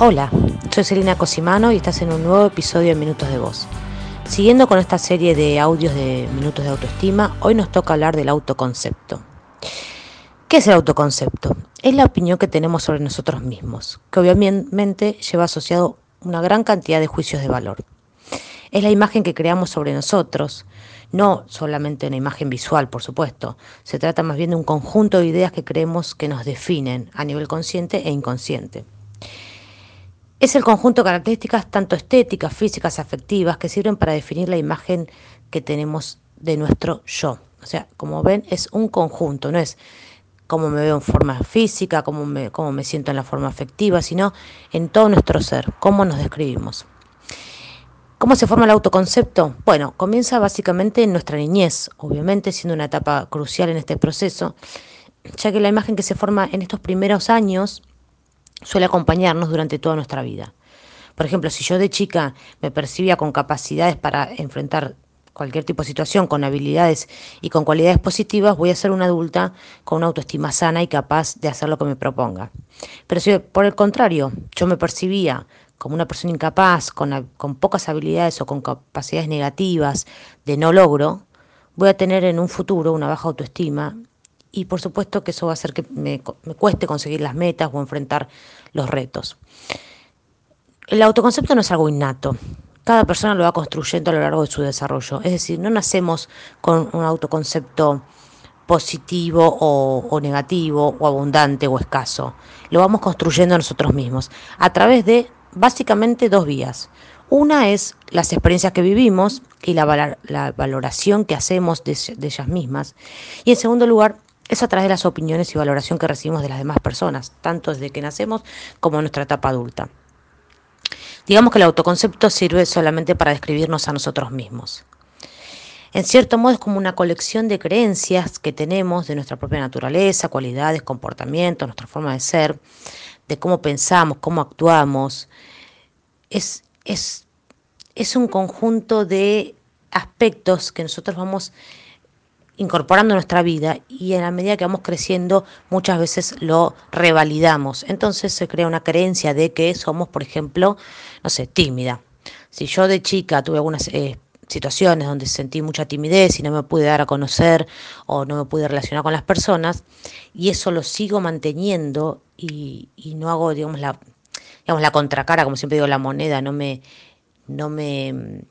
Hola, 0.00 0.30
soy 0.70 0.84
Selina 0.84 1.18
Cosimano 1.18 1.72
y 1.72 1.76
estás 1.76 2.02
en 2.02 2.12
un 2.12 2.22
nuevo 2.22 2.46
episodio 2.46 2.90
de 2.90 2.94
Minutos 2.94 3.28
de 3.30 3.38
Voz. 3.40 3.66
Siguiendo 4.26 4.68
con 4.68 4.78
esta 4.78 4.96
serie 4.96 5.34
de 5.34 5.58
audios 5.58 5.92
de 5.92 6.28
Minutos 6.36 6.64
de 6.64 6.70
Autoestima, 6.70 7.36
hoy 7.40 7.56
nos 7.56 7.72
toca 7.72 7.94
hablar 7.94 8.14
del 8.14 8.28
autoconcepto. 8.28 9.20
¿Qué 10.46 10.58
es 10.58 10.68
el 10.68 10.74
autoconcepto? 10.74 11.56
Es 11.82 11.94
la 11.94 12.04
opinión 12.04 12.38
que 12.38 12.46
tenemos 12.46 12.84
sobre 12.84 13.00
nosotros 13.00 13.42
mismos, 13.42 13.98
que 14.12 14.20
obviamente 14.20 15.14
lleva 15.14 15.42
asociado 15.42 15.98
una 16.20 16.40
gran 16.42 16.62
cantidad 16.62 17.00
de 17.00 17.08
juicios 17.08 17.42
de 17.42 17.48
valor. 17.48 17.78
Es 18.70 18.84
la 18.84 18.90
imagen 18.90 19.24
que 19.24 19.34
creamos 19.34 19.70
sobre 19.70 19.94
nosotros, 19.94 20.64
no 21.10 21.42
solamente 21.48 22.06
una 22.06 22.14
imagen 22.14 22.50
visual, 22.50 22.88
por 22.88 23.02
supuesto. 23.02 23.58
Se 23.82 23.98
trata 23.98 24.22
más 24.22 24.36
bien 24.36 24.50
de 24.50 24.56
un 24.56 24.62
conjunto 24.62 25.18
de 25.18 25.26
ideas 25.26 25.50
que 25.50 25.64
creemos 25.64 26.14
que 26.14 26.28
nos 26.28 26.44
definen 26.44 27.10
a 27.14 27.24
nivel 27.24 27.48
consciente 27.48 28.06
e 28.06 28.12
inconsciente. 28.12 28.84
Es 30.40 30.54
el 30.54 30.62
conjunto 30.62 31.02
de 31.02 31.06
características 31.06 31.68
tanto 31.68 31.96
estéticas, 31.96 32.54
físicas, 32.54 33.00
afectivas, 33.00 33.56
que 33.56 33.68
sirven 33.68 33.96
para 33.96 34.12
definir 34.12 34.48
la 34.48 34.56
imagen 34.56 35.10
que 35.50 35.60
tenemos 35.60 36.20
de 36.36 36.56
nuestro 36.56 37.02
yo. 37.06 37.38
O 37.60 37.66
sea, 37.66 37.88
como 37.96 38.22
ven, 38.22 38.44
es 38.48 38.68
un 38.70 38.86
conjunto, 38.86 39.50
no 39.50 39.58
es 39.58 39.76
cómo 40.46 40.70
me 40.70 40.80
veo 40.80 40.94
en 40.94 41.02
forma 41.02 41.40
física, 41.40 42.04
cómo 42.04 42.24
me, 42.24 42.84
siento 42.84 43.10
en 43.10 43.16
la 43.16 43.24
forma 43.24 43.48
afectiva, 43.48 44.00
sino 44.00 44.32
en 44.72 44.88
todo 44.88 45.08
nuestro 45.08 45.40
ser, 45.40 45.72
cómo 45.80 46.04
nos 46.04 46.18
describimos. 46.18 46.86
¿Cómo 48.18 48.36
se 48.36 48.46
forma 48.46 48.64
el 48.64 48.70
autoconcepto? 48.70 49.56
Bueno, 49.64 49.94
comienza 49.96 50.38
básicamente 50.38 51.02
en 51.02 51.10
nuestra 51.10 51.36
niñez, 51.36 51.90
obviamente 51.96 52.52
siendo 52.52 52.74
una 52.74 52.84
etapa 52.84 53.26
crucial 53.28 53.70
en 53.70 53.76
este 53.76 53.96
proceso, 53.96 54.54
ya 55.36 55.50
que 55.50 55.58
la 55.58 55.68
imagen 55.68 55.96
que 55.96 56.04
se 56.04 56.14
forma 56.14 56.48
en 56.50 56.62
estos 56.62 56.78
primeros 56.78 57.28
años 57.28 57.82
suele 58.62 58.86
acompañarnos 58.86 59.48
durante 59.48 59.78
toda 59.78 59.94
nuestra 59.94 60.22
vida. 60.22 60.54
Por 61.14 61.26
ejemplo, 61.26 61.50
si 61.50 61.64
yo 61.64 61.78
de 61.78 61.90
chica 61.90 62.34
me 62.60 62.70
percibía 62.70 63.16
con 63.16 63.32
capacidades 63.32 63.96
para 63.96 64.32
enfrentar 64.36 64.94
cualquier 65.32 65.64
tipo 65.64 65.82
de 65.82 65.86
situación, 65.86 66.26
con 66.26 66.44
habilidades 66.44 67.08
y 67.40 67.50
con 67.50 67.64
cualidades 67.64 67.98
positivas, 67.98 68.56
voy 68.56 68.70
a 68.70 68.74
ser 68.74 68.90
una 68.90 69.06
adulta 69.06 69.52
con 69.84 69.98
una 69.98 70.06
autoestima 70.08 70.52
sana 70.52 70.82
y 70.82 70.88
capaz 70.88 71.36
de 71.36 71.48
hacer 71.48 71.68
lo 71.68 71.78
que 71.78 71.84
me 71.84 71.96
proponga. 71.96 72.50
Pero 73.06 73.20
si 73.20 73.38
por 73.38 73.64
el 73.64 73.74
contrario 73.74 74.32
yo 74.54 74.66
me 74.66 74.76
percibía 74.76 75.46
como 75.78 75.94
una 75.94 76.08
persona 76.08 76.34
incapaz, 76.34 76.90
con, 76.90 77.30
con 77.36 77.54
pocas 77.54 77.88
habilidades 77.88 78.40
o 78.40 78.46
con 78.46 78.60
capacidades 78.60 79.28
negativas 79.28 80.06
de 80.44 80.56
no 80.56 80.72
logro, 80.72 81.22
voy 81.76 81.88
a 81.88 81.96
tener 81.96 82.24
en 82.24 82.40
un 82.40 82.48
futuro 82.48 82.92
una 82.92 83.06
baja 83.06 83.28
autoestima 83.28 83.96
y 84.52 84.64
por 84.64 84.80
supuesto 84.80 85.24
que 85.24 85.32
eso 85.32 85.46
va 85.46 85.52
a 85.52 85.54
hacer 85.54 85.72
que 85.72 85.84
me, 85.90 86.20
cueste 86.56 86.86
conseguir 86.86 87.20
las 87.20 87.34
metas 87.34 87.70
o 87.72 87.80
enfrentar 87.80 88.28
los 88.72 88.88
retos. 88.88 89.38
El 90.86 91.02
autoconcepto 91.02 91.54
no 91.54 91.60
es 91.60 91.70
algo 91.70 91.88
innato. 91.88 92.36
Cada 92.84 93.04
persona 93.04 93.34
lo 93.34 93.44
va 93.44 93.52
construyendo 93.52 94.10
a 94.10 94.14
lo 94.14 94.20
largo 94.20 94.40
de 94.40 94.50
su 94.50 94.62
desarrollo. 94.62 95.20
Es 95.22 95.32
decir, 95.32 95.58
no 95.58 95.68
nacemos 95.68 96.30
con 96.62 96.88
un 96.92 97.04
autoconcepto 97.04 98.02
positivo 98.66 99.56
o, 99.60 100.20
negativo 100.20 100.96
o 100.98 101.06
abundante 101.06 101.66
o 101.66 101.78
escaso. 101.78 102.34
Lo 102.70 102.80
vamos 102.80 103.00
construyendo 103.00 103.56
nosotros 103.56 103.92
mismos 103.92 104.30
a 104.58 104.72
través 104.72 105.04
de 105.04 105.30
básicamente 105.52 106.28
dos 106.28 106.46
vías. 106.46 106.88
Una 107.30 107.68
es 107.68 107.94
las 108.10 108.32
experiencias 108.32 108.72
que 108.72 108.80
vivimos 108.80 109.42
y 109.62 109.74
la, 109.74 110.16
la 110.22 110.52
valoración 110.52 111.26
que 111.26 111.34
hacemos 111.34 111.84
de, 111.84 111.96
de 112.16 112.26
ellas 112.26 112.48
mismas. 112.48 112.94
Y 113.44 113.50
en 113.50 113.56
segundo 113.56 113.86
lugar, 113.86 114.16
es 114.48 114.62
a 114.62 114.68
través 114.68 114.84
de 114.84 114.90
las 114.90 115.04
opiniones 115.04 115.54
y 115.54 115.58
valoración 115.58 115.98
que 115.98 116.08
recibimos 116.08 116.42
de 116.42 116.48
las 116.48 116.58
demás 116.58 116.78
personas, 116.80 117.32
tanto 117.40 117.72
desde 117.72 117.90
que 117.90 118.00
nacemos 118.00 118.42
como 118.80 118.98
en 118.98 119.02
nuestra 119.02 119.22
etapa 119.22 119.50
adulta. 119.50 119.88
Digamos 121.26 121.52
que 121.52 121.58
el 121.58 121.64
autoconcepto 121.64 122.30
sirve 122.30 122.64
solamente 122.64 123.14
para 123.14 123.32
describirnos 123.32 123.86
a 123.88 123.92
nosotros 123.92 124.30
mismos. 124.30 124.84
En 125.92 126.04
cierto 126.04 126.38
modo 126.38 126.52
es 126.52 126.58
como 126.58 126.78
una 126.78 126.94
colección 126.94 127.48
de 127.48 127.58
creencias 127.58 128.38
que 128.38 128.52
tenemos 128.52 129.06
de 129.06 129.14
nuestra 129.14 129.36
propia 129.36 129.60
naturaleza, 129.60 130.28
cualidades, 130.28 130.82
comportamientos, 130.82 131.66
nuestra 131.66 131.86
forma 131.86 132.12
de 132.12 132.20
ser, 132.20 132.58
de 133.26 133.38
cómo 133.38 133.62
pensamos, 133.62 134.18
cómo 134.20 134.40
actuamos. 134.40 135.28
Es, 136.30 136.64
es, 136.84 137.26
es 137.94 138.16
un 138.16 138.28
conjunto 138.28 139.06
de 139.06 139.54
aspectos 139.90 140.72
que 140.72 140.82
nosotros 140.82 141.16
vamos 141.16 141.52
incorporando 142.58 143.14
nuestra 143.14 143.42
vida 143.42 143.78
y 143.88 144.12
en 144.12 144.22
la 144.22 144.30
medida 144.30 144.56
que 144.56 144.64
vamos 144.64 144.80
creciendo 144.82 145.44
muchas 145.70 145.98
veces 145.98 146.34
lo 146.40 146.74
revalidamos. 146.90 147.84
Entonces 147.88 148.34
se 148.34 148.48
crea 148.48 148.66
una 148.66 148.82
creencia 148.82 149.32
de 149.32 149.52
que 149.52 149.74
somos, 149.74 150.08
por 150.08 150.22
ejemplo, 150.22 150.76
no 151.22 151.30
sé, 151.30 151.46
tímida. 151.46 152.00
Si 152.50 152.66
yo 152.66 152.88
de 152.88 153.00
chica 153.00 153.42
tuve 153.42 153.58
algunas 153.58 153.88
eh, 153.88 154.18
situaciones 154.48 155.06
donde 155.06 155.26
sentí 155.26 155.62
mucha 155.62 155.86
timidez 155.86 156.40
y 156.40 156.42
no 156.42 156.50
me 156.50 156.64
pude 156.64 156.84
dar 156.84 157.00
a 157.00 157.06
conocer 157.06 157.66
o 158.06 158.24
no 158.24 158.36
me 158.36 158.44
pude 158.44 158.66
relacionar 158.66 159.04
con 159.04 159.12
las 159.12 159.22
personas 159.22 159.84
y 160.34 160.48
eso 160.48 160.72
lo 160.72 160.82
sigo 160.82 161.20
manteniendo 161.20 162.22
y, 162.36 162.88
y 162.96 163.14
no 163.14 163.30
hago, 163.30 163.54
digamos, 163.54 163.78
la, 163.78 164.00
digamos, 164.62 164.82
la 164.82 164.90
contracara, 164.90 165.44
como 165.44 165.56
siempre 165.56 165.76
digo, 165.76 165.86
la 165.86 165.98
moneda, 165.98 166.42
no 166.42 166.52
me, 166.52 166.82
no 167.46 167.68
me, 167.68 168.08
eh, 168.08 168.44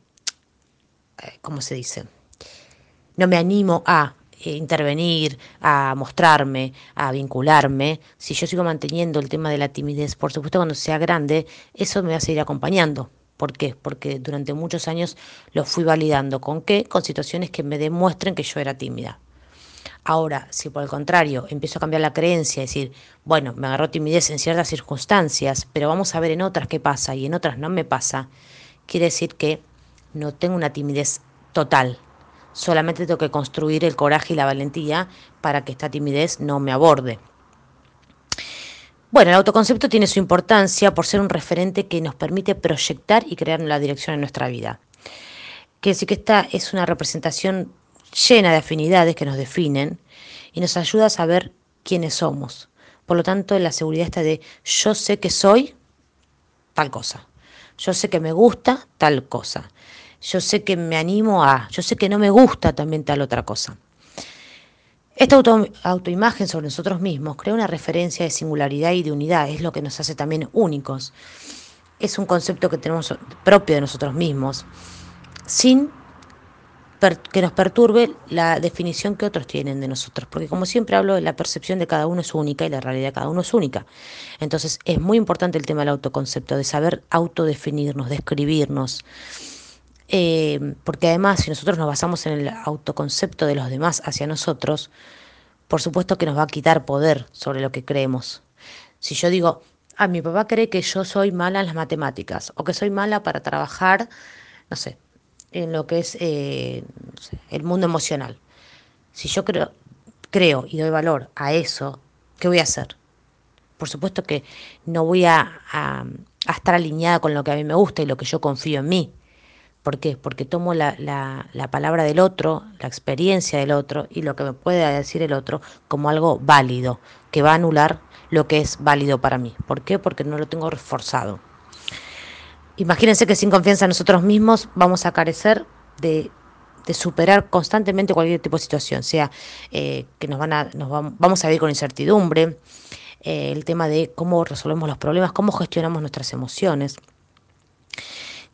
¿cómo 1.41 1.59
se 1.59 1.75
dice? 1.75 2.05
No 3.17 3.27
me 3.27 3.37
animo 3.37 3.83
a 3.85 4.13
eh, 4.39 4.51
intervenir, 4.51 5.37
a 5.59 5.95
mostrarme, 5.95 6.73
a 6.95 7.11
vincularme, 7.11 7.99
si 8.17 8.33
yo 8.33 8.47
sigo 8.47 8.63
manteniendo 8.63 9.19
el 9.19 9.29
tema 9.29 9.49
de 9.49 9.57
la 9.57 9.69
timidez, 9.69 10.15
por 10.15 10.31
supuesto 10.31 10.59
cuando 10.59 10.75
sea 10.75 10.97
grande, 10.97 11.47
eso 11.73 12.03
me 12.03 12.11
va 12.11 12.17
a 12.17 12.21
seguir 12.21 12.39
acompañando. 12.39 13.09
¿Por 13.35 13.53
qué? 13.53 13.75
Porque 13.79 14.19
durante 14.19 14.53
muchos 14.53 14.87
años 14.87 15.17
lo 15.53 15.63
fui 15.63 15.83
validando. 15.83 16.41
¿Con 16.41 16.61
qué? 16.61 16.85
Con 16.85 17.03
situaciones 17.03 17.51
que 17.51 17.61
me 17.61 17.77
demuestren 17.77 18.33
que 18.33 18.43
yo 18.43 18.59
era 18.59 18.77
tímida. 18.77 19.19
Ahora, 20.03 20.47
si 20.51 20.69
por 20.69 20.83
el 20.83 20.89
contrario 20.89 21.45
empiezo 21.49 21.79
a 21.79 21.81
cambiar 21.81 22.01
la 22.01 22.13
creencia, 22.13 22.61
decir, 22.61 22.93
bueno, 23.25 23.53
me 23.55 23.67
agarró 23.67 23.89
timidez 23.89 24.29
en 24.29 24.39
ciertas 24.39 24.69
circunstancias, 24.69 25.67
pero 25.73 25.89
vamos 25.89 26.15
a 26.15 26.19
ver 26.19 26.31
en 26.31 26.41
otras 26.41 26.67
qué 26.67 26.79
pasa 26.79 27.13
y 27.13 27.25
en 27.25 27.33
otras 27.33 27.57
no 27.57 27.69
me 27.69 27.83
pasa, 27.83 28.29
quiere 28.85 29.07
decir 29.07 29.35
que 29.35 29.61
no 30.13 30.33
tengo 30.33 30.55
una 30.55 30.71
timidez 30.71 31.21
total, 31.51 31.99
solamente 32.57 33.05
tengo 33.05 33.19
que 33.19 33.29
construir 33.29 33.85
el 33.85 33.95
coraje 33.95 34.33
y 34.33 34.35
la 34.35 34.45
valentía 34.45 35.07
para 35.41 35.63
que 35.63 35.73
esta 35.73 35.91
timidez 35.91 36.39
no 36.39 36.59
me 36.59 36.71
aborde. 36.71 37.19
Bueno, 39.11 39.29
el 39.29 39.37
autoconcepto 39.37 39.87
tiene 39.87 40.07
su 40.07 40.17
importancia 40.17 40.93
por 40.93 41.05
ser 41.05 41.21
un 41.21 41.29
referente 41.29 41.87
que 41.87 42.01
nos 42.01 42.15
permite 42.15 42.55
proyectar 42.55 43.23
y 43.27 43.35
crear 43.35 43.61
la 43.61 43.79
dirección 43.79 44.15
en 44.15 44.21
nuestra 44.21 44.47
vida. 44.47 44.79
Quiere 45.79 45.93
decir 45.93 46.07
que 46.07 46.15
esta 46.15 46.47
es 46.51 46.73
una 46.73 46.85
representación 46.85 47.71
llena 48.27 48.51
de 48.51 48.57
afinidades 48.57 49.15
que 49.15 49.25
nos 49.25 49.37
definen 49.37 49.99
y 50.51 50.59
nos 50.59 50.75
ayuda 50.77 51.05
a 51.05 51.09
saber 51.11 51.53
quiénes 51.83 52.15
somos. 52.15 52.69
Por 53.05 53.17
lo 53.17 53.23
tanto, 53.23 53.57
la 53.59 53.71
seguridad 53.71 54.05
está 54.05 54.23
de 54.23 54.41
yo 54.65 54.95
sé 54.95 55.19
que 55.19 55.29
soy 55.29 55.75
tal 56.73 56.89
cosa, 56.89 57.27
yo 57.77 57.93
sé 57.93 58.09
que 58.09 58.19
me 58.19 58.31
gusta 58.31 58.87
tal 58.97 59.27
cosa, 59.27 59.69
yo 60.21 60.41
sé 60.41 60.63
que 60.63 60.75
me 60.75 60.97
animo 60.97 61.43
a, 61.43 61.67
yo 61.69 61.81
sé 61.81 61.95
que 61.95 62.09
no 62.09 62.19
me 62.19 62.29
gusta 62.29 62.73
también 62.73 63.03
tal 63.03 63.21
otra 63.21 63.43
cosa. 63.43 63.77
Esta 65.15 65.35
auto, 65.35 65.67
autoimagen 65.83 66.47
sobre 66.47 66.65
nosotros 66.65 67.01
mismos 67.01 67.37
crea 67.37 67.53
una 67.53 67.67
referencia 67.67 68.23
de 68.25 68.29
singularidad 68.29 68.91
y 68.91 69.03
de 69.03 69.11
unidad, 69.11 69.49
es 69.49 69.61
lo 69.61 69.71
que 69.71 69.81
nos 69.81 69.99
hace 69.99 70.13
también 70.15 70.49
únicos. 70.53 71.13
Es 71.99 72.19
un 72.19 72.25
concepto 72.25 72.69
que 72.69 72.77
tenemos 72.77 73.15
propio 73.43 73.75
de 73.75 73.81
nosotros 73.81 74.13
mismos, 74.13 74.65
sin 75.47 75.89
que 77.31 77.41
nos 77.41 77.51
perturbe 77.51 78.15
la 78.29 78.59
definición 78.59 79.15
que 79.15 79.25
otros 79.25 79.45
tienen 79.45 79.79
de 79.79 79.87
nosotros, 79.87 80.27
porque 80.29 80.47
como 80.47 80.65
siempre 80.65 80.95
hablo, 80.95 81.19
la 81.19 81.35
percepción 81.35 81.77
de 81.77 81.85
cada 81.85 82.07
uno 82.07 82.21
es 82.21 82.33
única 82.33 82.65
y 82.65 82.69
la 82.69 82.79
realidad 82.79 83.09
de 83.09 83.13
cada 83.13 83.29
uno 83.29 83.41
es 83.41 83.53
única. 83.53 83.85
Entonces 84.39 84.79
es 84.83 84.99
muy 84.99 85.17
importante 85.17 85.57
el 85.57 85.65
tema 85.65 85.81
del 85.81 85.89
autoconcepto, 85.89 86.57
de 86.57 86.63
saber 86.63 87.03
autodefinirnos, 87.09 88.09
describirnos. 88.09 89.03
Eh, 90.09 90.75
porque 90.83 91.09
además 91.09 91.41
si 91.41 91.49
nosotros 91.49 91.77
nos 91.77 91.87
basamos 91.87 92.25
en 92.25 92.33
el 92.33 92.49
autoconcepto 92.49 93.45
de 93.45 93.55
los 93.55 93.69
demás 93.69 94.01
hacia 94.05 94.25
nosotros, 94.25 94.89
por 95.67 95.81
supuesto 95.81 96.17
que 96.17 96.25
nos 96.25 96.37
va 96.37 96.43
a 96.43 96.47
quitar 96.47 96.85
poder 96.85 97.25
sobre 97.31 97.59
lo 97.59 97.71
que 97.71 97.83
creemos. 97.83 98.41
Si 98.99 99.15
yo 99.15 99.29
digo, 99.29 99.61
ah, 99.97 100.07
mi 100.07 100.21
papá 100.21 100.47
cree 100.47 100.69
que 100.69 100.81
yo 100.81 101.03
soy 101.03 101.31
mala 101.31 101.59
en 101.59 101.65
las 101.65 101.75
matemáticas 101.75 102.53
o 102.55 102.63
que 102.63 102.73
soy 102.73 102.89
mala 102.89 103.23
para 103.23 103.43
trabajar, 103.43 104.09
no 104.69 104.77
sé, 104.77 104.97
en 105.51 105.73
lo 105.73 105.87
que 105.87 105.99
es 105.99 106.17
eh, 106.21 106.83
el 107.49 107.63
mundo 107.63 107.85
emocional. 107.85 108.37
Si 109.11 109.27
yo 109.27 109.43
creo, 109.43 109.71
creo 110.31 110.65
y 110.67 110.77
doy 110.77 110.89
valor 110.89 111.29
a 111.35 111.53
eso, 111.53 111.99
¿qué 112.39 112.47
voy 112.47 112.59
a 112.59 112.63
hacer? 112.63 112.95
Por 113.77 113.89
supuesto 113.89 114.23
que 114.23 114.43
no 114.85 115.05
voy 115.05 115.25
a, 115.25 115.61
a 115.71 116.05
estar 116.49 116.75
alineada 116.75 117.19
con 117.19 117.33
lo 117.33 117.43
que 117.43 117.51
a 117.51 117.55
mí 117.55 117.63
me 117.63 117.75
gusta 117.75 118.01
y 118.01 118.05
lo 118.05 118.17
que 118.17 118.25
yo 118.25 118.39
confío 118.41 118.79
en 118.79 118.89
mí 118.89 119.13
¿Por 119.87 119.99
qué? 119.99 120.17
Porque 120.17 120.43
tomo 120.43 120.73
la, 120.73 120.95
la, 120.99 121.47
la, 121.53 121.71
palabra 121.71 122.03
del 122.03 122.19
otro, 122.19 122.65
la 122.77 122.89
experiencia 122.89 123.57
del 123.57 123.71
otro 123.71 124.05
y 124.09 124.21
lo 124.21 124.35
que 124.35 124.43
me 124.43 124.51
puede 124.51 124.85
decir 124.91 125.21
el 125.21 125.31
otro 125.31 125.61
como 125.87 126.09
algo 126.09 126.39
válido, 126.39 126.99
que 127.31 127.41
va 127.41 127.51
a 127.51 127.53
anular 127.53 128.01
lo 128.29 128.49
que 128.49 128.57
es 128.57 128.79
válido 128.81 129.21
para 129.21 129.37
mí. 129.37 129.55
¿Por 129.65 129.83
qué? 129.83 129.97
Porque 129.97 130.25
no 130.25 130.37
lo 130.37 130.45
tengo 130.45 130.69
reforzado. 130.69 131.39
Imagínense 132.75 133.25
que 133.25 133.37
sin 133.37 133.49
confianza 133.49 133.85
en 133.85 133.91
nosotros 133.91 134.23
mismos 134.23 134.67
vamos 134.75 135.05
a 135.05 135.13
carecer 135.13 135.65
de, 136.01 136.31
de 136.85 136.93
superar 136.93 137.49
constantemente 137.49 138.13
cualquier 138.13 138.41
tipo 138.41 138.57
de 138.57 138.63
situación, 138.63 139.03
sea 139.03 139.31
eh, 139.71 140.05
que 140.19 140.27
nos 140.27 140.37
van 140.37 140.51
a, 140.51 140.65
nos 140.73 140.89
vamos 141.17 141.45
a 141.45 141.47
vivir 141.47 141.61
con 141.61 141.69
incertidumbre, 141.69 142.59
eh, 143.21 143.53
el 143.53 143.63
tema 143.63 143.87
de 143.87 144.11
cómo 144.13 144.43
resolvemos 144.43 144.89
los 144.89 144.97
problemas, 144.97 145.31
cómo 145.31 145.53
gestionamos 145.53 146.01
nuestras 146.01 146.33
emociones. 146.33 146.97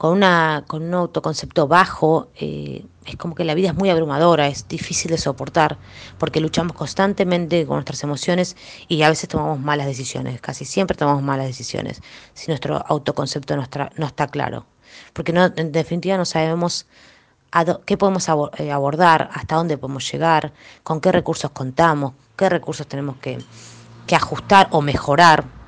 Con, 0.03 0.11
una, 0.11 0.65
con 0.67 0.83
un 0.83 0.93
autoconcepto 0.95 1.69
bajo, 1.69 2.27
eh, 2.35 2.85
es 3.05 3.15
como 3.15 3.35
que 3.35 3.45
la 3.45 3.53
vida 3.53 3.69
es 3.69 3.73
muy 3.73 3.89
abrumadora, 3.89 4.47
es 4.47 4.67
difícil 4.67 5.11
de 5.11 5.17
soportar, 5.17 5.77
porque 6.17 6.41
luchamos 6.41 6.75
constantemente 6.75 7.65
con 7.65 7.77
nuestras 7.77 8.03
emociones 8.03 8.57
y 8.89 9.01
a 9.03 9.07
veces 9.07 9.29
tomamos 9.29 9.61
malas 9.61 9.87
decisiones, 9.87 10.41
casi 10.41 10.65
siempre 10.65 10.97
tomamos 10.97 11.23
malas 11.23 11.47
decisiones, 11.47 12.01
si 12.33 12.51
nuestro 12.51 12.83
autoconcepto 12.85 13.55
no 13.55 13.61
está, 13.61 13.93
no 13.95 14.05
está 14.05 14.27
claro. 14.27 14.65
Porque 15.13 15.31
no, 15.31 15.45
en 15.55 15.71
definitiva 15.71 16.17
no 16.17 16.25
sabemos 16.25 16.85
qué 17.85 17.95
podemos 17.95 18.27
eh, 18.57 18.73
abordar, 18.73 19.29
hasta 19.31 19.55
dónde 19.55 19.77
podemos 19.77 20.11
llegar, 20.11 20.51
con 20.83 20.99
qué 20.99 21.13
recursos 21.13 21.51
contamos, 21.51 22.11
qué 22.35 22.49
recursos 22.49 22.87
tenemos 22.87 23.15
que, 23.21 23.37
que 24.05 24.17
ajustar 24.17 24.67
o 24.71 24.81
mejorar. 24.81 25.62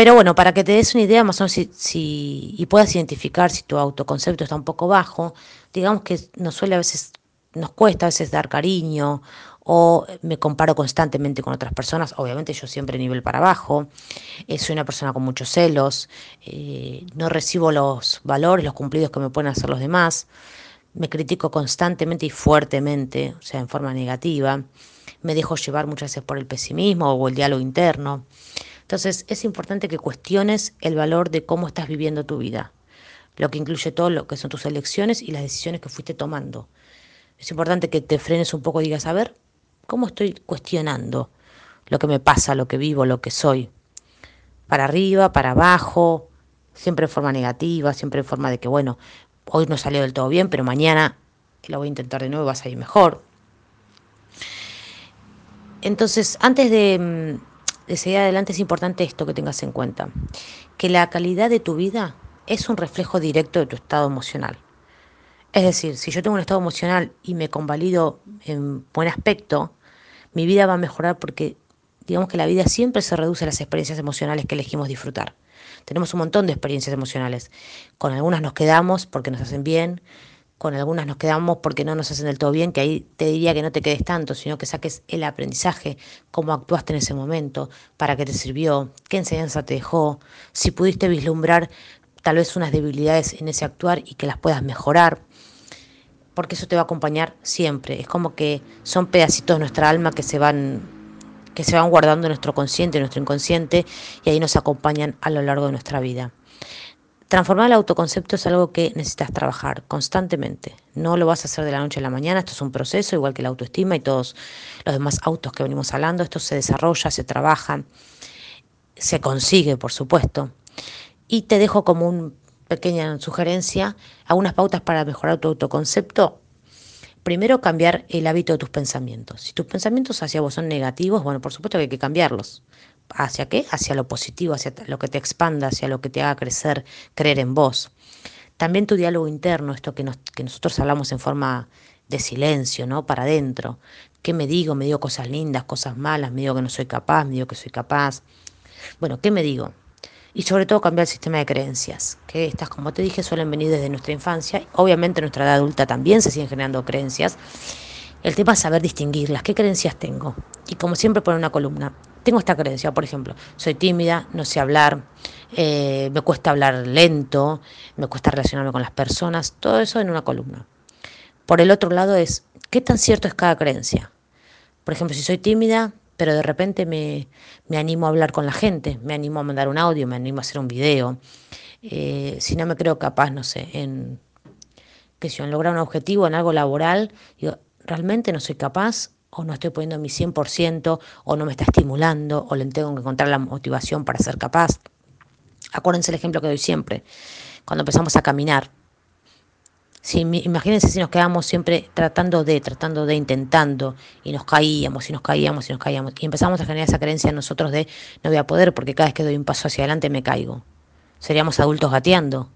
Pero 0.00 0.14
bueno, 0.14 0.34
para 0.34 0.54
que 0.54 0.64
te 0.64 0.72
des 0.72 0.94
una 0.94 1.04
idea 1.04 1.22
más 1.24 1.42
o 1.42 1.44
menos 1.44 1.52
si, 1.76 2.54
y 2.56 2.64
puedas 2.64 2.96
identificar 2.96 3.50
si 3.50 3.64
tu 3.64 3.76
autoconcepto 3.76 4.44
está 4.44 4.56
un 4.56 4.64
poco 4.64 4.88
bajo, 4.88 5.34
digamos 5.74 6.04
que 6.04 6.18
nos 6.36 6.54
suele 6.54 6.74
a 6.74 6.78
veces, 6.78 7.12
nos 7.52 7.72
cuesta 7.72 8.06
a 8.06 8.08
veces 8.08 8.30
dar 8.30 8.48
cariño 8.48 9.20
o 9.62 10.06
me 10.22 10.38
comparo 10.38 10.74
constantemente 10.74 11.42
con 11.42 11.52
otras 11.52 11.74
personas, 11.74 12.14
obviamente 12.16 12.54
yo 12.54 12.66
siempre 12.66 12.96
nivel 12.96 13.22
para 13.22 13.40
abajo, 13.40 13.88
eh, 14.48 14.58
soy 14.58 14.72
una 14.72 14.86
persona 14.86 15.12
con 15.12 15.22
muchos 15.22 15.50
celos, 15.50 16.08
eh, 16.46 17.04
no 17.14 17.28
recibo 17.28 17.70
los 17.70 18.22
valores, 18.24 18.64
los 18.64 18.72
cumplidos 18.72 19.10
que 19.10 19.20
me 19.20 19.28
pueden 19.28 19.48
hacer 19.48 19.68
los 19.68 19.80
demás, 19.80 20.28
me 20.94 21.10
critico 21.10 21.50
constantemente 21.50 22.24
y 22.24 22.30
fuertemente, 22.30 23.34
o 23.38 23.42
sea, 23.42 23.60
en 23.60 23.68
forma 23.68 23.92
negativa, 23.92 24.62
me 25.20 25.34
dejo 25.34 25.56
llevar 25.56 25.86
muchas 25.86 26.12
veces 26.12 26.22
por 26.22 26.38
el 26.38 26.46
pesimismo 26.46 27.12
o 27.12 27.28
el 27.28 27.34
diálogo 27.34 27.60
interno. 27.60 28.24
Entonces 28.90 29.24
es 29.28 29.44
importante 29.44 29.86
que 29.86 30.00
cuestiones 30.00 30.74
el 30.80 30.96
valor 30.96 31.30
de 31.30 31.46
cómo 31.46 31.68
estás 31.68 31.86
viviendo 31.86 32.26
tu 32.26 32.38
vida, 32.38 32.72
lo 33.36 33.48
que 33.48 33.58
incluye 33.58 33.92
todo 33.92 34.10
lo 34.10 34.26
que 34.26 34.36
son 34.36 34.50
tus 34.50 34.66
elecciones 34.66 35.22
y 35.22 35.30
las 35.30 35.42
decisiones 35.42 35.80
que 35.80 35.88
fuiste 35.88 36.12
tomando. 36.12 36.66
Es 37.38 37.48
importante 37.52 37.88
que 37.88 38.00
te 38.00 38.18
frenes 38.18 38.52
un 38.52 38.62
poco 38.62 38.80
y 38.80 38.86
digas, 38.86 39.06
a 39.06 39.12
ver, 39.12 39.36
¿cómo 39.86 40.08
estoy 40.08 40.32
cuestionando 40.44 41.30
lo 41.86 42.00
que 42.00 42.08
me 42.08 42.18
pasa, 42.18 42.56
lo 42.56 42.66
que 42.66 42.78
vivo, 42.78 43.06
lo 43.06 43.20
que 43.20 43.30
soy? 43.30 43.70
Para 44.66 44.86
arriba, 44.86 45.30
para 45.30 45.52
abajo, 45.52 46.28
siempre 46.74 47.04
en 47.04 47.10
forma 47.10 47.30
negativa, 47.30 47.94
siempre 47.94 48.22
en 48.22 48.26
forma 48.26 48.50
de 48.50 48.58
que, 48.58 48.66
bueno, 48.66 48.98
hoy 49.44 49.66
no 49.66 49.76
salió 49.76 50.00
del 50.00 50.14
todo 50.14 50.26
bien, 50.26 50.48
pero 50.48 50.64
mañana 50.64 51.16
lo 51.68 51.78
voy 51.78 51.86
a 51.86 51.90
intentar 51.90 52.22
de 52.22 52.28
nuevo 52.28 52.44
y 52.44 52.46
va 52.46 52.52
a 52.52 52.56
salir 52.56 52.76
mejor. 52.76 53.22
Entonces, 55.80 56.36
antes 56.40 56.72
de, 56.72 57.38
mm, 57.38 57.49
de, 57.90 57.96
seguir 57.96 58.18
adelante, 58.18 58.52
es 58.52 58.58
importante 58.58 59.04
esto 59.04 59.26
que 59.26 59.34
tengas 59.34 59.62
en 59.62 59.72
cuenta, 59.72 60.08
que 60.76 60.88
la 60.88 61.10
calidad 61.10 61.50
de 61.50 61.60
tu 61.60 61.74
vida 61.74 62.16
es 62.46 62.68
un 62.68 62.76
reflejo 62.76 63.20
directo 63.20 63.58
de 63.58 63.66
tu 63.66 63.76
estado 63.76 64.06
emocional. 64.06 64.58
Es 65.52 65.64
decir, 65.64 65.96
si 65.96 66.10
yo 66.10 66.22
tengo 66.22 66.34
un 66.34 66.40
estado 66.40 66.60
emocional 66.60 67.12
y 67.22 67.34
me 67.34 67.48
convalido 67.48 68.20
en 68.44 68.86
buen 68.92 69.08
aspecto, 69.08 69.74
mi 70.32 70.46
vida 70.46 70.66
va 70.66 70.74
a 70.74 70.78
mejorar 70.78 71.18
porque 71.18 71.56
digamos 72.06 72.28
que 72.28 72.36
la 72.36 72.46
vida 72.46 72.64
siempre 72.64 73.02
se 73.02 73.16
reduce 73.16 73.44
a 73.44 73.46
las 73.46 73.60
experiencias 73.60 73.98
emocionales 73.98 74.46
que 74.46 74.54
elegimos 74.54 74.88
disfrutar. 74.88 75.34
Tenemos 75.84 76.14
un 76.14 76.18
montón 76.18 76.46
de 76.46 76.52
experiencias 76.52 76.94
emocionales. 76.94 77.50
Con 77.98 78.12
algunas 78.12 78.42
nos 78.42 78.52
quedamos 78.52 79.06
porque 79.06 79.30
nos 79.30 79.40
hacen 79.40 79.64
bien, 79.64 80.00
con 80.60 80.74
algunas 80.74 81.06
nos 81.06 81.16
quedamos 81.16 81.56
porque 81.62 81.86
no 81.86 81.94
nos 81.94 82.10
hacen 82.10 82.26
del 82.26 82.36
todo 82.36 82.50
bien, 82.50 82.72
que 82.72 82.82
ahí 82.82 83.06
te 83.16 83.24
diría 83.24 83.54
que 83.54 83.62
no 83.62 83.72
te 83.72 83.80
quedes 83.80 84.04
tanto, 84.04 84.34
sino 84.34 84.58
que 84.58 84.66
saques 84.66 85.02
el 85.08 85.24
aprendizaje, 85.24 85.96
cómo 86.30 86.52
actuaste 86.52 86.92
en 86.92 86.98
ese 86.98 87.14
momento, 87.14 87.70
para 87.96 88.14
qué 88.14 88.26
te 88.26 88.34
sirvió, 88.34 88.92
qué 89.08 89.16
enseñanza 89.16 89.64
te 89.64 89.72
dejó, 89.72 90.20
si 90.52 90.70
pudiste 90.70 91.08
vislumbrar 91.08 91.70
tal 92.20 92.36
vez 92.36 92.56
unas 92.56 92.72
debilidades 92.72 93.40
en 93.40 93.48
ese 93.48 93.64
actuar 93.64 94.00
y 94.04 94.16
que 94.16 94.26
las 94.26 94.36
puedas 94.36 94.62
mejorar, 94.62 95.22
porque 96.34 96.56
eso 96.56 96.68
te 96.68 96.76
va 96.76 96.82
a 96.82 96.84
acompañar 96.84 97.36
siempre. 97.42 97.98
Es 97.98 98.06
como 98.06 98.34
que 98.34 98.60
son 98.82 99.06
pedacitos 99.06 99.56
de 99.56 99.60
nuestra 99.60 99.88
alma 99.88 100.10
que 100.10 100.22
se 100.22 100.38
van 100.38 100.82
que 101.54 101.64
se 101.64 101.74
van 101.74 101.88
guardando 101.88 102.26
en 102.26 102.32
nuestro 102.32 102.52
consciente, 102.52 102.98
en 102.98 103.02
nuestro 103.04 103.22
inconsciente 103.22 103.86
y 104.24 104.28
ahí 104.28 104.38
nos 104.38 104.56
acompañan 104.56 105.16
a 105.22 105.30
lo 105.30 105.40
largo 105.40 105.64
de 105.64 105.72
nuestra 105.72 106.00
vida. 106.00 106.32
Transformar 107.30 107.66
el 107.66 107.74
autoconcepto 107.74 108.34
es 108.34 108.44
algo 108.48 108.72
que 108.72 108.92
necesitas 108.96 109.32
trabajar 109.32 109.84
constantemente. 109.86 110.74
No 110.96 111.16
lo 111.16 111.26
vas 111.26 111.44
a 111.44 111.46
hacer 111.46 111.64
de 111.64 111.70
la 111.70 111.78
noche 111.78 112.00
a 112.00 112.02
la 112.02 112.10
mañana, 112.10 112.40
esto 112.40 112.50
es 112.50 112.60
un 112.60 112.72
proceso, 112.72 113.14
igual 113.14 113.34
que 113.34 113.42
la 113.42 113.50
autoestima 113.50 113.94
y 113.94 114.00
todos 114.00 114.34
los 114.84 114.92
demás 114.92 115.20
autos 115.22 115.52
que 115.52 115.62
venimos 115.62 115.94
hablando. 115.94 116.24
Esto 116.24 116.40
se 116.40 116.56
desarrolla, 116.56 117.08
se 117.12 117.22
trabaja, 117.22 117.84
se 118.96 119.20
consigue, 119.20 119.76
por 119.76 119.92
supuesto. 119.92 120.50
Y 121.28 121.42
te 121.42 121.60
dejo 121.60 121.84
como 121.84 122.08
una 122.08 122.32
pequeña 122.66 123.20
sugerencia, 123.20 123.96
algunas 124.24 124.54
pautas 124.54 124.80
para 124.80 125.04
mejorar 125.04 125.38
tu 125.38 125.46
autoconcepto. 125.46 126.40
Primero, 127.22 127.60
cambiar 127.60 128.06
el 128.08 128.26
hábito 128.26 128.54
de 128.54 128.58
tus 128.58 128.70
pensamientos. 128.70 129.42
Si 129.42 129.52
tus 129.52 129.66
pensamientos 129.66 130.20
hacia 130.24 130.40
vos 130.40 130.54
son 130.54 130.66
negativos, 130.66 131.22
bueno, 131.22 131.40
por 131.40 131.52
supuesto 131.52 131.78
que 131.78 131.82
hay 131.82 131.88
que 131.88 131.98
cambiarlos. 131.98 132.64
¿Hacia 133.14 133.48
qué? 133.48 133.66
Hacia 133.70 133.94
lo 133.94 134.08
positivo, 134.08 134.54
hacia 134.54 134.72
lo 134.86 134.98
que 134.98 135.08
te 135.08 135.18
expanda, 135.18 135.68
hacia 135.68 135.88
lo 135.88 136.00
que 136.00 136.10
te 136.10 136.22
haga 136.22 136.36
crecer, 136.36 136.84
creer 137.14 137.38
en 137.38 137.54
vos. 137.54 137.90
También 138.56 138.86
tu 138.86 138.96
diálogo 138.96 139.26
interno, 139.26 139.72
esto 139.72 139.94
que, 139.94 140.04
que 140.34 140.44
nosotros 140.44 140.78
hablamos 140.80 141.12
en 141.12 141.18
forma 141.18 141.68
de 142.08 142.18
silencio, 142.18 142.86
¿no? 142.86 143.06
Para 143.06 143.22
adentro. 143.22 143.78
¿Qué 144.22 144.34
me 144.34 144.46
digo? 144.46 144.74
Me 144.74 144.84
digo 144.84 145.00
cosas 145.00 145.28
lindas, 145.28 145.64
cosas 145.64 145.96
malas, 145.96 146.30
me 146.32 146.42
digo 146.42 146.54
que 146.54 146.62
no 146.62 146.68
soy 146.68 146.86
capaz, 146.86 147.24
me 147.24 147.32
digo 147.32 147.46
que 147.46 147.54
soy 147.54 147.70
capaz. 147.70 148.22
Bueno, 148.98 149.20
¿qué 149.20 149.30
me 149.30 149.42
digo? 149.42 149.72
Y 150.34 150.42
sobre 150.42 150.66
todo 150.66 150.80
cambiar 150.80 151.04
el 151.04 151.08
sistema 151.08 151.38
de 151.38 151.46
creencias, 151.46 152.18
que 152.26 152.46
estas, 152.46 152.68
como 152.68 152.92
te 152.92 153.02
dije, 153.02 153.22
suelen 153.22 153.50
venir 153.50 153.70
desde 153.70 153.88
nuestra 153.88 154.12
infancia. 154.12 154.66
Obviamente 154.74 155.20
en 155.20 155.24
nuestra 155.24 155.44
edad 155.44 155.54
adulta 155.54 155.86
también 155.86 156.22
se 156.22 156.30
siguen 156.30 156.48
generando 156.48 156.84
creencias. 156.84 157.36
El 158.22 158.34
tema 158.34 158.52
es 158.52 158.58
saber 158.58 158.82
distinguirlas, 158.82 159.42
qué 159.42 159.54
creencias 159.54 159.96
tengo. 159.96 160.34
Y 160.68 160.74
como 160.74 160.94
siempre 160.94 161.22
poner 161.22 161.38
una 161.38 161.50
columna, 161.50 161.94
tengo 162.22 162.38
esta 162.38 162.56
creencia, 162.56 162.92
por 162.92 163.04
ejemplo, 163.04 163.34
soy 163.56 163.74
tímida, 163.74 164.28
no 164.32 164.44
sé 164.44 164.60
hablar, 164.60 165.02
eh, 165.56 166.10
me 166.12 166.20
cuesta 166.20 166.50
hablar 166.50 166.86
lento, 166.86 167.60
me 167.96 168.06
cuesta 168.06 168.30
relacionarme 168.30 168.72
con 168.72 168.82
las 168.82 168.90
personas, 168.90 169.54
todo 169.58 169.80
eso 169.80 170.00
en 170.00 170.10
una 170.10 170.22
columna. 170.22 170.66
Por 171.46 171.60
el 171.60 171.70
otro 171.70 171.90
lado 171.90 172.16
es, 172.16 172.44
¿qué 172.70 172.80
tan 172.80 172.98
cierto 172.98 173.28
es 173.28 173.34
cada 173.34 173.56
creencia? 173.56 174.12
Por 174.84 174.94
ejemplo, 174.94 175.14
si 175.14 175.22
soy 175.22 175.38
tímida, 175.38 175.92
pero 176.16 176.34
de 176.34 176.42
repente 176.42 176.86
me, 176.86 177.28
me 177.68 177.78
animo 177.78 178.06
a 178.06 178.10
hablar 178.10 178.32
con 178.32 178.46
la 178.46 178.52
gente, 178.52 178.98
me 179.02 179.14
animo 179.14 179.40
a 179.40 179.42
mandar 179.42 179.68
un 179.68 179.78
audio, 179.78 180.06
me 180.06 180.16
animo 180.16 180.38
a 180.38 180.42
hacer 180.42 180.58
un 180.58 180.68
video. 180.68 181.18
Eh, 181.82 182.36
si 182.40 182.56
no 182.56 182.66
me 182.66 182.76
creo 182.76 182.98
capaz, 182.98 183.30
no 183.30 183.42
sé, 183.42 183.68
en, 183.72 184.20
que 185.18 185.30
si 185.30 185.42
en 185.42 185.50
lograr 185.50 185.72
un 185.72 185.78
objetivo, 185.78 186.26
en 186.26 186.34
algo 186.34 186.52
laboral, 186.52 187.12
digo, 187.38 187.58
realmente 187.84 188.32
no 188.32 188.40
soy 188.40 188.54
capaz 188.54 189.10
o 189.30 189.44
no 189.44 189.52
estoy 189.52 189.70
poniendo 189.70 189.98
mi 189.98 190.08
100% 190.08 190.98
o 191.24 191.36
no 191.36 191.44
me 191.44 191.52
está 191.52 191.64
estimulando 191.64 192.46
o 192.48 192.54
le 192.56 192.66
tengo 192.66 192.94
que 192.94 193.00
encontrar 193.00 193.28
la 193.28 193.38
motivación 193.38 194.04
para 194.04 194.18
ser 194.18 194.38
capaz. 194.38 194.80
Acuérdense 195.72 196.10
el 196.10 196.16
ejemplo 196.16 196.40
que 196.40 196.48
doy 196.48 196.58
siempre, 196.58 197.04
cuando 197.64 197.82
empezamos 197.82 198.16
a 198.16 198.22
caminar. 198.22 198.70
Si, 200.02 200.20
imagínense 200.20 200.88
si 200.88 200.98
nos 200.98 201.10
quedamos 201.10 201.44
siempre 201.44 201.90
tratando 201.92 202.42
de, 202.42 202.60
tratando 202.60 203.04
de, 203.04 203.14
intentando, 203.14 203.94
y 204.24 204.32
nos 204.32 204.44
caíamos, 204.44 205.10
y 205.10 205.12
nos 205.12 205.20
caíamos, 205.20 205.68
y 205.68 205.72
nos 205.72 205.80
caíamos, 205.80 206.14
y 206.18 206.24
empezamos 206.24 206.60
a 206.60 206.64
generar 206.64 206.88
esa 206.88 206.98
creencia 206.98 207.28
en 207.28 207.36
nosotros 207.36 207.70
de 207.70 207.86
no 208.24 208.30
voy 208.30 208.38
a 208.38 208.46
poder 208.46 208.72
porque 208.72 208.94
cada 208.94 209.08
vez 209.08 209.14
que 209.14 209.22
doy 209.22 209.36
un 209.36 209.44
paso 209.44 209.68
hacia 209.68 209.84
adelante 209.84 210.08
me 210.08 210.22
caigo. 210.22 210.64
Seríamos 211.18 211.60
adultos 211.60 211.90
gateando. 211.92 212.48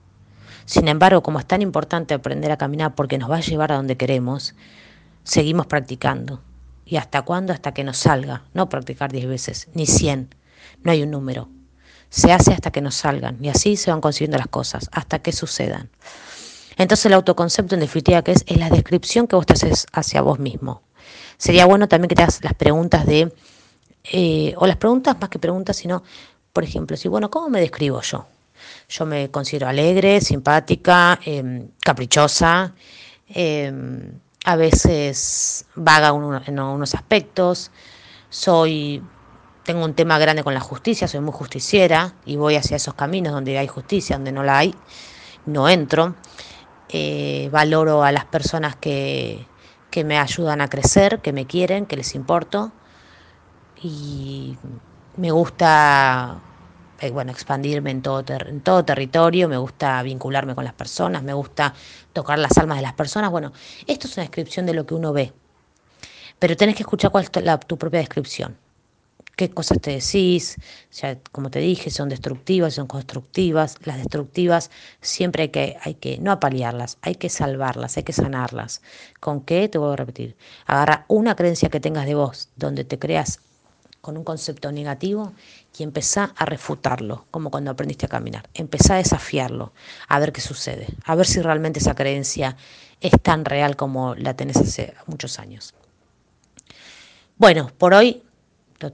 Sin 0.64 0.88
embargo, 0.88 1.22
como 1.22 1.38
es 1.38 1.46
tan 1.46 1.60
importante 1.60 2.14
aprender 2.14 2.50
a 2.50 2.56
caminar 2.56 2.94
porque 2.94 3.18
nos 3.18 3.30
va 3.30 3.36
a 3.36 3.40
llevar 3.40 3.72
a 3.72 3.76
donde 3.76 3.98
queremos, 3.98 4.54
seguimos 5.22 5.66
practicando. 5.66 6.40
¿Y 6.86 6.96
hasta 6.96 7.22
cuándo? 7.22 7.52
Hasta 7.52 7.72
que 7.72 7.84
nos 7.84 7.98
salga. 7.98 8.42
No 8.52 8.68
practicar 8.68 9.10
10 9.10 9.26
veces, 9.26 9.68
ni 9.74 9.86
100. 9.86 10.34
No 10.82 10.92
hay 10.92 11.02
un 11.02 11.10
número. 11.10 11.48
Se 12.10 12.32
hace 12.32 12.52
hasta 12.52 12.70
que 12.70 12.80
nos 12.80 12.94
salgan. 12.94 13.38
Y 13.42 13.48
así 13.48 13.76
se 13.76 13.90
van 13.90 14.00
consiguiendo 14.00 14.38
las 14.38 14.48
cosas, 14.48 14.88
hasta 14.92 15.20
que 15.20 15.32
sucedan. 15.32 15.90
Entonces 16.76 17.06
el 17.06 17.14
autoconcepto 17.14 17.74
en 17.74 17.80
definitiva 17.80 18.22
que 18.22 18.32
es, 18.32 18.44
es 18.46 18.56
la 18.58 18.68
descripción 18.68 19.26
que 19.26 19.36
vos 19.36 19.46
te 19.46 19.54
haces 19.54 19.86
hacia 19.92 20.22
vos 20.22 20.38
mismo. 20.38 20.82
Sería 21.36 21.66
bueno 21.66 21.88
también 21.88 22.08
que 22.08 22.14
te 22.14 22.22
hagas 22.22 22.42
las 22.42 22.54
preguntas 22.54 23.06
de, 23.06 23.32
eh, 24.12 24.54
o 24.56 24.66
las 24.66 24.76
preguntas 24.76 25.16
más 25.20 25.30
que 25.30 25.38
preguntas, 25.38 25.76
sino, 25.76 26.02
por 26.52 26.64
ejemplo, 26.64 26.96
si, 26.96 27.08
bueno, 27.08 27.30
¿cómo 27.30 27.48
me 27.48 27.60
describo 27.60 28.00
yo? 28.02 28.26
Yo 28.88 29.06
me 29.06 29.30
considero 29.30 29.68
alegre, 29.68 30.20
simpática, 30.20 31.18
em, 31.24 31.68
caprichosa, 31.80 32.74
em, 33.28 34.12
a 34.44 34.56
veces 34.56 35.66
vaga 35.74 36.08
en 36.08 36.60
unos 36.60 36.94
aspectos, 36.94 37.70
soy 38.28 39.02
tengo 39.64 39.84
un 39.84 39.94
tema 39.94 40.18
grande 40.18 40.44
con 40.44 40.52
la 40.52 40.60
justicia, 40.60 41.08
soy 41.08 41.20
muy 41.20 41.32
justiciera 41.32 42.12
y 42.26 42.36
voy 42.36 42.56
hacia 42.56 42.76
esos 42.76 42.94
caminos 42.94 43.32
donde 43.32 43.58
hay 43.58 43.66
justicia, 43.66 44.16
donde 44.16 44.30
no 44.30 44.42
la 44.42 44.58
hay, 44.58 44.74
no 45.46 45.68
entro. 45.68 46.14
Eh, 46.90 47.48
valoro 47.50 48.04
a 48.04 48.12
las 48.12 48.26
personas 48.26 48.76
que, 48.76 49.46
que 49.90 50.04
me 50.04 50.18
ayudan 50.18 50.60
a 50.60 50.68
crecer, 50.68 51.20
que 51.20 51.32
me 51.32 51.46
quieren, 51.46 51.86
que 51.86 51.96
les 51.96 52.14
importo 52.14 52.72
y 53.82 54.56
me 55.16 55.30
gusta 55.30 56.40
eh, 57.06 57.10
bueno, 57.10 57.32
expandirme 57.32 57.90
en 57.90 58.02
todo, 58.02 58.24
en 58.28 58.60
todo 58.60 58.84
territorio, 58.84 59.48
me 59.48 59.56
gusta 59.56 60.02
vincularme 60.02 60.54
con 60.54 60.64
las 60.64 60.74
personas, 60.74 61.22
me 61.22 61.34
gusta 61.34 61.74
tocar 62.12 62.38
las 62.38 62.56
almas 62.58 62.78
de 62.78 62.82
las 62.82 62.94
personas. 62.94 63.30
Bueno, 63.30 63.52
esto 63.86 64.06
es 64.06 64.16
una 64.16 64.24
descripción 64.24 64.66
de 64.66 64.74
lo 64.74 64.86
que 64.86 64.94
uno 64.94 65.12
ve, 65.12 65.32
pero 66.38 66.56
tenés 66.56 66.76
que 66.76 66.82
escuchar 66.82 67.10
cuál 67.10 67.24
es 67.24 67.30
tu 67.66 67.78
propia 67.78 68.00
descripción 68.00 68.56
qué 69.36 69.50
cosas 69.50 69.80
te 69.80 69.90
decís, 69.92 70.56
ya 70.92 71.18
como 71.32 71.50
te 71.50 71.58
dije, 71.58 71.90
son 71.90 72.08
destructivas, 72.08 72.74
son 72.74 72.86
constructivas. 72.86 73.76
Las 73.84 73.98
destructivas 73.98 74.70
siempre 75.00 75.44
hay 75.44 75.48
que, 75.48 75.76
hay 75.82 75.94
que 75.94 76.18
no 76.18 76.32
apalearlas, 76.32 76.98
hay 77.02 77.16
que 77.16 77.28
salvarlas, 77.28 77.96
hay 77.96 78.04
que 78.04 78.12
sanarlas. 78.12 78.82
¿Con 79.20 79.40
qué? 79.42 79.68
Te 79.68 79.78
voy 79.78 79.92
a 79.92 79.96
repetir. 79.96 80.36
Agarra 80.66 81.04
una 81.08 81.36
creencia 81.36 81.68
que 81.68 81.80
tengas 81.80 82.06
de 82.06 82.14
vos, 82.14 82.48
donde 82.56 82.84
te 82.84 82.98
creas 82.98 83.40
con 84.04 84.18
un 84.18 84.22
concepto 84.22 84.70
negativo 84.70 85.32
y 85.76 85.82
empezá 85.82 86.34
a 86.36 86.44
refutarlo, 86.44 87.24
como 87.30 87.50
cuando 87.50 87.70
aprendiste 87.70 88.04
a 88.04 88.10
caminar. 88.10 88.50
Empezá 88.52 88.94
a 88.94 88.96
desafiarlo, 88.98 89.72
a 90.08 90.18
ver 90.20 90.30
qué 90.30 90.42
sucede, 90.42 90.86
a 91.06 91.14
ver 91.14 91.26
si 91.26 91.40
realmente 91.40 91.78
esa 91.78 91.94
creencia 91.94 92.54
es 93.00 93.12
tan 93.22 93.46
real 93.46 93.76
como 93.76 94.14
la 94.14 94.36
tenés 94.36 94.58
hace 94.58 94.92
muchos 95.06 95.38
años. 95.38 95.74
Bueno, 97.38 97.72
por 97.78 97.94
hoy 97.94 98.22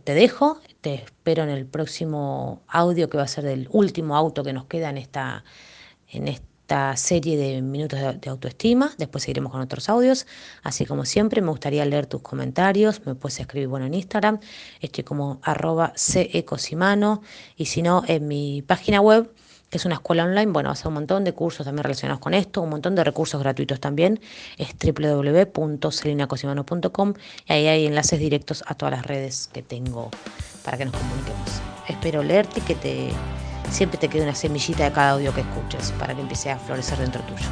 te 0.04 0.14
dejo, 0.14 0.60
te 0.80 0.94
espero 0.94 1.42
en 1.42 1.50
el 1.50 1.66
próximo 1.66 2.62
audio 2.68 3.10
que 3.10 3.18
va 3.18 3.24
a 3.24 3.28
ser 3.28 3.44
del 3.44 3.68
último 3.72 4.16
auto 4.16 4.44
que 4.44 4.52
nos 4.52 4.66
queda 4.66 4.90
en 4.90 4.98
esta, 4.98 5.42
en 6.08 6.28
esta 6.28 6.49
serie 6.96 7.36
de 7.36 7.62
minutos 7.62 7.98
de, 8.20 8.30
autoestima. 8.30 8.92
Después 8.98 9.24
seguiremos 9.24 9.52
con 9.52 9.60
otros 9.60 9.88
audios. 9.88 10.26
Así 10.62 10.86
como 10.86 11.04
siempre, 11.04 11.40
me 11.40 11.50
gustaría 11.50 11.84
leer 11.84 12.06
tus 12.06 12.22
comentarios. 12.22 13.04
Me 13.06 13.14
puedes 13.14 13.40
escribir 13.40 13.68
bueno 13.68 13.86
en 13.86 13.94
Instagram. 13.94 14.40
Estoy 14.80 15.04
como 15.04 15.40
arroba 15.42 15.92
cecosimano. 15.96 17.22
Y 17.56 17.66
si 17.66 17.82
no, 17.82 18.02
en 18.06 18.28
mi 18.28 18.62
página 18.62 19.00
web 19.00 19.32
que 19.70 19.78
es 19.78 19.84
una 19.84 19.94
escuela 19.94 20.24
online, 20.24 20.50
bueno, 20.50 20.70
hace 20.70 20.88
un 20.88 20.94
montón 20.94 21.22
de 21.22 21.32
cursos 21.32 21.64
también 21.64 21.84
relacionados 21.84 22.20
con 22.20 22.34
esto, 22.34 22.60
un 22.60 22.70
montón 22.70 22.96
de 22.96 23.04
recursos 23.04 23.40
gratuitos 23.40 23.78
también, 23.78 24.18
es 24.58 24.74
www.celinacosimano.com 24.76 27.14
y 27.46 27.52
ahí 27.52 27.68
hay 27.68 27.86
enlaces 27.86 28.18
directos 28.18 28.64
a 28.66 28.74
todas 28.74 28.90
las 28.90 29.06
redes 29.06 29.48
que 29.52 29.62
tengo 29.62 30.10
para 30.64 30.76
que 30.76 30.86
nos 30.86 30.96
comuniquemos. 30.96 31.62
Espero 31.86 32.24
leerte 32.24 32.58
y 32.58 32.62
que 32.64 32.74
te 32.74 33.12
siempre 33.70 33.98
te 33.98 34.08
quede 34.08 34.22
una 34.24 34.34
semillita 34.34 34.84
de 34.84 34.92
cada 34.92 35.12
audio 35.12 35.34
que 35.34 35.40
escuches 35.40 35.92
para 35.92 36.14
que 36.14 36.20
empiece 36.20 36.50
a 36.50 36.58
florecer 36.58 36.98
dentro 36.98 37.22
tuyo. 37.22 37.46